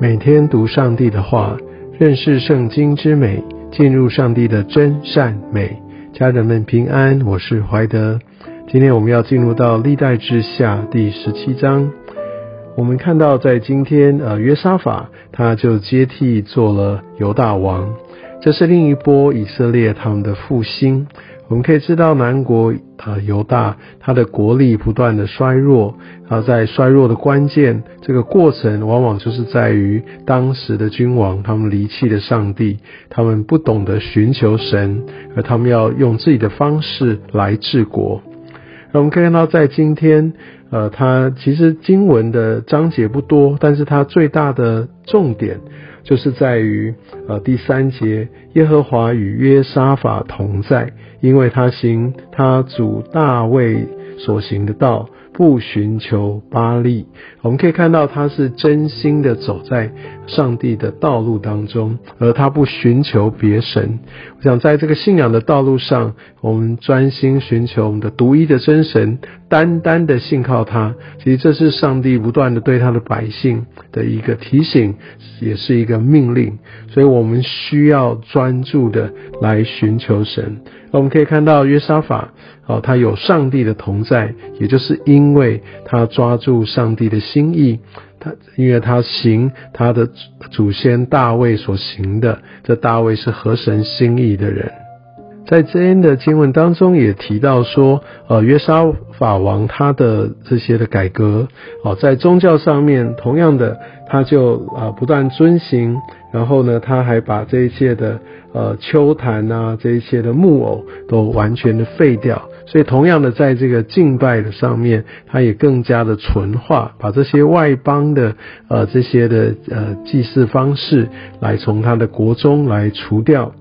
[0.00, 1.58] 每天读上帝的话，
[1.98, 5.76] 认识圣经之美，进入上帝的真善美。
[6.14, 8.18] 家人们平安，我是怀德。
[8.66, 11.92] 今天我们要进入到历代之下第十七章。
[12.78, 17.92] 我们看到在今天，呃，约沙法他就接替做了犹大王，
[18.40, 21.06] 这是另一波以色列他们的复兴。
[21.50, 25.96] 我们可以知道，南国啊犹大，他的国力不断的衰弱，
[26.28, 35.02] 而，在衰弱的关键，这个过程往往就是在于当时的君王，他们离弃了上帝，他们不懂得寻求神，
[35.34, 38.22] 而他们要用自己的方式来治国。
[38.92, 40.32] 那我们可以看到，在今天，
[40.70, 45.58] 呃，它其实经文的章节不多，但是它最大的重点。
[46.10, 46.92] 就是在于，
[47.28, 53.86] 呃，第三节，耶和华与约沙法同在，因为他行他主大卫
[54.18, 55.08] 所行的道。
[55.32, 57.06] 不寻求巴利，
[57.40, 59.90] 我们可以看到他是真心的走在
[60.26, 64.00] 上帝的道路当中，而他不寻求别神。
[64.36, 69.18] 我想在这个信仰的道路上，我们专心寻求我们的独一的真神，
[69.50, 70.94] 单单的信靠他。
[71.18, 74.94] 其实这是上帝不断的对他的百姓的一个提醒，
[75.40, 76.58] 也是一个命令。
[76.88, 79.12] 所以我们需要专注的
[79.42, 80.62] 来寻求神。
[80.92, 82.32] 我们可以看到约沙法，
[82.66, 87.78] 哦，他有上帝的同在，也就是因为他抓住上帝的心意，
[88.18, 90.08] 他因为他行他的
[90.50, 94.72] 祖先大卫所行的，这大卫是合神心意的人。
[95.50, 98.86] 在这边的经文当中也提到说，呃，约沙
[99.18, 101.48] 法王他的这些的改革，
[101.82, 103.76] 哦，在宗教上面同样的，
[104.08, 106.00] 他就啊不断遵行，
[106.32, 108.20] 然后呢，他还把这一切的
[108.52, 118.36] 呃秋坛啊这一些的木偶都完全的废掉，所以同样的在这个敬拜的上面，他也更加的纯化，把这些外邦的
[118.68, 121.08] 呃这些的呃祭祀方式
[121.40, 123.52] 来从他的国中来除掉。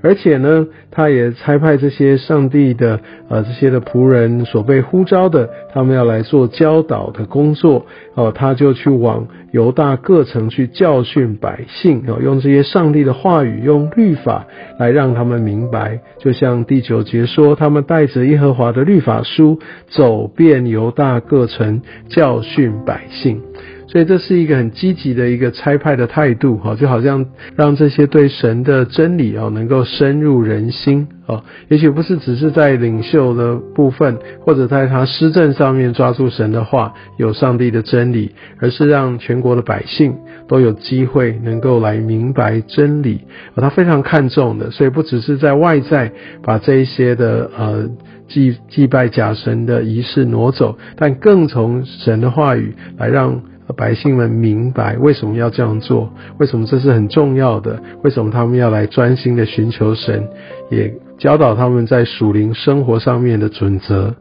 [0.00, 14.46] 而且呢，他也差派这些上帝的呃这些的仆人所被呼召的，他们要来做教导的工作哦，他就去往犹大各城去教训百姓哦，用这些上帝的话语，用律法
[14.78, 16.00] 来让他们明白。
[16.18, 19.58] 就像第九节说，他们带着耶和华的律法书，
[19.88, 23.42] 走遍犹大各城，教训百姓。
[23.90, 27.24] 所以这是一个很积极的一个差派的态度，哈，就好像
[27.56, 40.14] 让这些对神的真理哦能够深入人心，哦，也许不是只是在领袖的部分，或者在他施政上面抓住神的话，有上帝的真理，而是让全国的百姓
[40.46, 43.22] 都有机会能够来明白真理，
[43.56, 46.12] 他非常看重的，所以不只是在外在
[46.42, 47.88] 把这一些的呃
[48.28, 53.40] 祭祭拜假神的仪式挪走，但更从神的话语来让。
[53.76, 60.28] 百姓们明白为什么要这样做，为什么这是很重要的，为什么他们要来专心的寻求神，
[60.70, 64.14] 也教导他们在属灵生活上面的准则。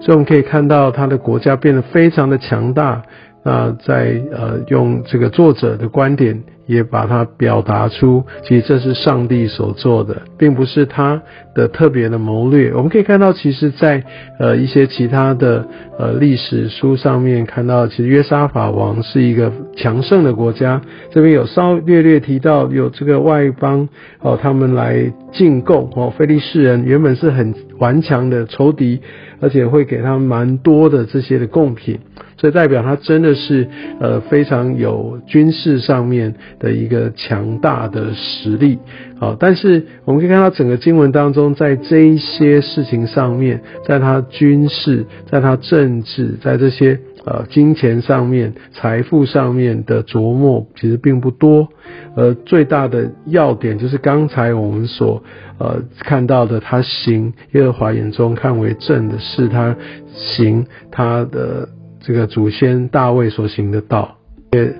[0.00, 3.02] 所以我们可以看到，他的国家变得非常的强大。
[3.44, 6.42] 那在呃用这个作者的观点。
[6.66, 11.20] 也把它表达出，其实这是上帝所做的，并不是他
[11.52, 12.72] 的特别的谋略。
[12.72, 14.04] 我们可以看到，其实，在
[14.38, 15.66] 呃一些其他的
[15.98, 20.80] 呃历史书上面看到，其实约沙法王是一个强盛的国家。
[21.10, 23.88] 这边有稍略略提到，有这个外邦
[24.20, 29.00] 哦，他们来进贡哦，菲利士人原本是很顽强的仇敌，
[29.40, 31.98] 而且会给他蛮多的这些的贡品。
[32.36, 33.68] 所以代表他真的是
[34.00, 38.78] 呃非常有军事上面的一个强大的实力，
[39.18, 51.68] 好，但是我们可以看到整个经文当中，在这一些事情上面，在他军事，在他政治，在这些呃金钱上面、财富上面的琢磨，其实并不多。
[52.16, 55.22] 呃最大的要点就是刚才我们所
[55.58, 59.76] 呃看到的，他行耶和华眼中看为正的是，他
[60.14, 61.68] 行他的。
[62.02, 64.16] 这个祖先大卫所行的道，
[64.52, 64.74] 也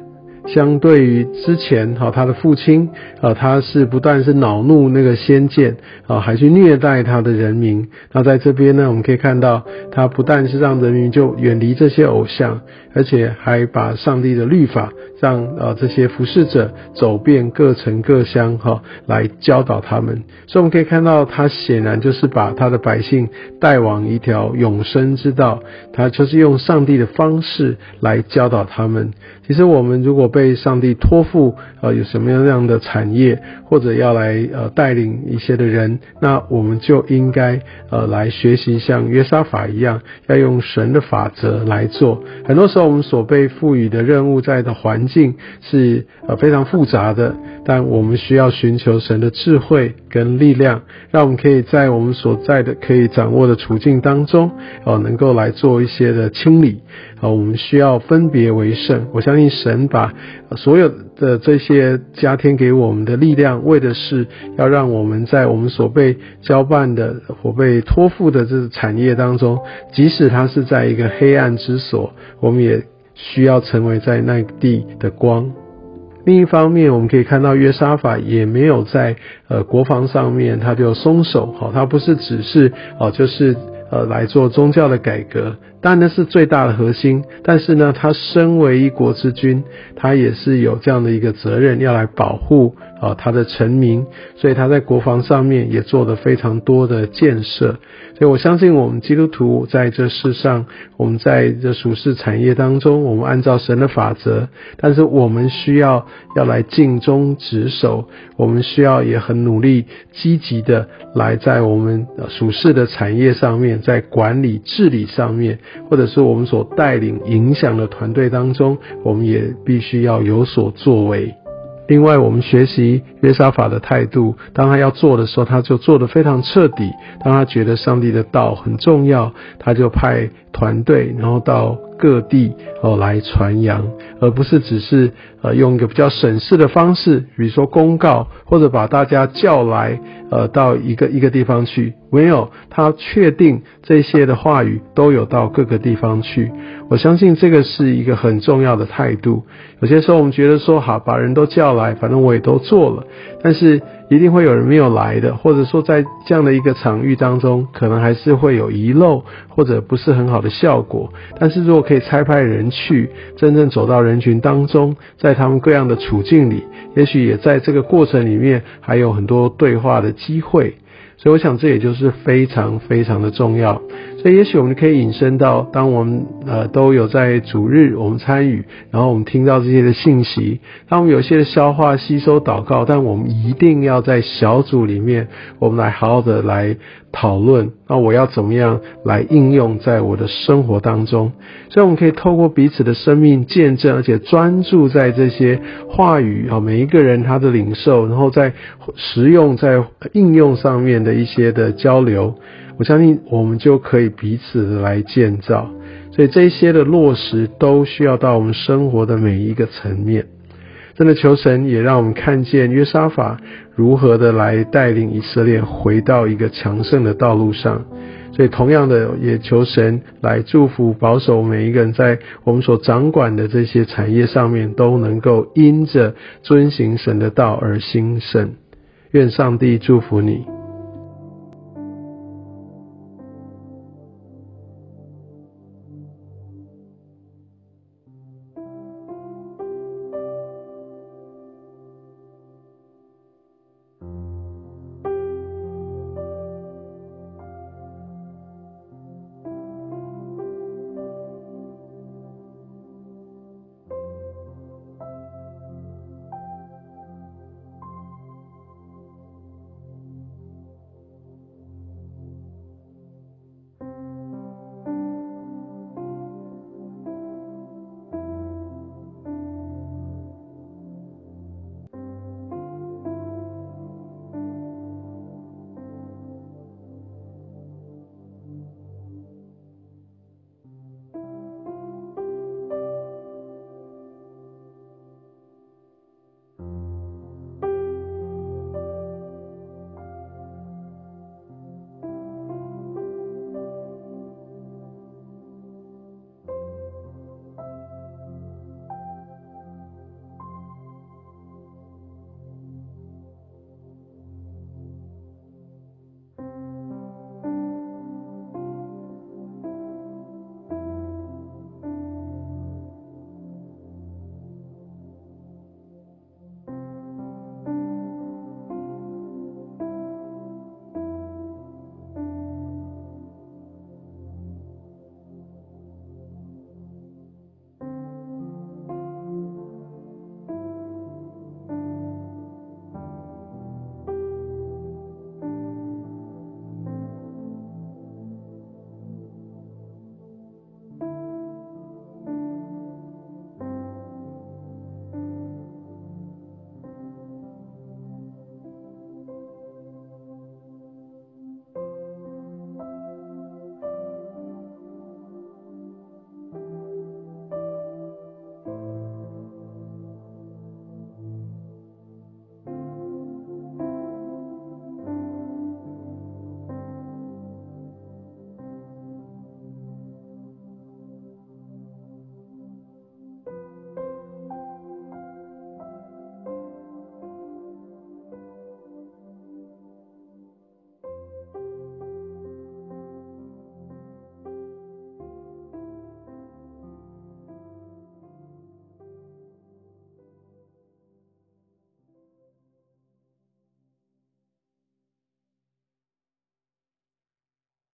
[0.52, 2.88] 相对于之前哈他的父亲
[3.20, 5.76] 啊，他是不但是恼怒那个仙剑
[6.06, 7.88] 啊，还去虐待他的人民。
[8.12, 12.60] 那在这边呢，我们可以看到，他不但是让人民就远离这些偶像，
[12.94, 14.92] 而且还把上帝的律法。
[15.20, 20.22] 让呃这些服侍者走遍各城各乡哈，来教导他们。
[20.46, 23.28] 所以我们可以看到，他显然就是把他的百姓
[23.60, 25.62] 带往一条永生之道。
[25.92, 29.10] 他就是用上帝的方式来教导他们。
[29.46, 37.60] 其实我们如果被上帝托付，呃，有什么样样的产业，或者要来呃带领一些的人，那我们就应该
[37.90, 42.24] 呃来学习像约沙法一样，要用神的法则来做。
[42.46, 42.79] 很多时候。
[42.84, 47.34] 我们所被赋予的任务在的环境是呃非常复杂的，
[47.70, 50.82] 但我们需要寻求神的智慧跟力量，
[51.12, 54.50] 让我们可以在我们所在的可以掌握的处境当中，
[54.82, 56.80] 哦，能够来做一些的清理。
[57.20, 59.06] 啊，我们需要分别为圣。
[59.12, 60.12] 我相信神把
[60.56, 64.26] 所有的这些加添给我们的力量，为的是
[64.58, 69.60] 要让我们在我们所被交办的或被托付的这个产业当中，
[69.92, 72.82] 即使它是在一个黑暗之所，我们也
[73.14, 75.52] 需要成为在那地的光。
[76.24, 79.16] 另一方面，我们可以看到约沙法也没有在
[79.48, 83.56] 呃国防上面他就松手，好，他不是只是哦，就是
[83.90, 85.56] 呃来做宗教的改革。
[85.82, 89.64] 当然那是最大的核心，但是呢，他身为一国之君，
[89.96, 94.04] 他也是有这样的一个责任，要来保护啊他的臣民，
[94.36, 97.78] 所以他在国防上面也做了非常多的建设。
[98.18, 100.66] 所以我相信我们基督徒在这世上，
[100.98, 106.06] 我们在这属世产业当中，我们按照神的法则，但是我们需要
[106.36, 108.06] 要来尽忠职守，
[108.36, 115.58] 我们需要也很努力积极的来在我们属世的产业上面，在管理治理上面。
[115.88, 121.34] 或者是我们所带领影响的团队当中，我们也必须要有所作为。
[121.88, 126.88] 另外，我们学习约沙法的态度，当他要做的时候，他就做得非常彻底。
[127.24, 131.78] 当他觉得上帝的道很重要，他就派团队，然后到。
[132.00, 133.86] 各地哦来传扬，
[134.22, 135.12] 而不是只是
[135.42, 140.00] 呃用一个比较省事的方式，比如说公告或者把大家叫来
[140.30, 141.92] 呃到一个一个地方去。
[142.10, 146.50] 没有，他确定这些的话语都有到各个地方去。
[146.88, 149.44] 我相信这个是一个很重要的态度。
[149.82, 153.04] 有些时候我们觉得说好把人都叫来，反正我也都做了，
[153.42, 153.82] 但是。
[154.10, 161.12] 一定会有人没有来的，或者说在这样的一个场域当中，可能还是会有遗漏或者不是很好的效果。
[161.38, 166.64] 但是如果可以差派人去，真正走到人群当中，在他们各样的处境里，
[166.96, 170.74] 也许也在这个过程里面还有很多对话的机会。
[171.16, 173.80] 所以我想这也就是非常非常的重要。
[174.22, 185.28] 所以也许我们可以引申到，当我们呃都有在主日我们参与，然后我们听到这些的信息，当我们有些的消化吸收祷告，但我们一定要在小组里面，
[185.58, 186.76] 我们来好好的来
[187.12, 191.32] 讨论，那我要怎么样来应用在我的生活当中？
[191.70, 195.58] 所以我们可以透过彼此的生命见证，而且专注在这些
[195.88, 198.52] 话语啊，每一个人他的领受，然后在
[198.96, 199.82] 实用在
[200.12, 202.34] 应用上面的一些的交流。
[202.80, 205.68] 我相信我们就可以彼此来建造，
[206.12, 210.24] 所以这些的落实都需要到我们生活的每一个层面。
[210.94, 213.38] 真的求神也让我们看见约沙法
[213.74, 217.84] 如何的来带领以色列回到一个强盛的道路上。
[218.32, 228.52] 所以同样的也求神来祝福保守每一个人在我们所掌管的这些产业上面都能够因着遵行神的道而兴盛。
[229.10, 230.59] 愿上帝祝福你。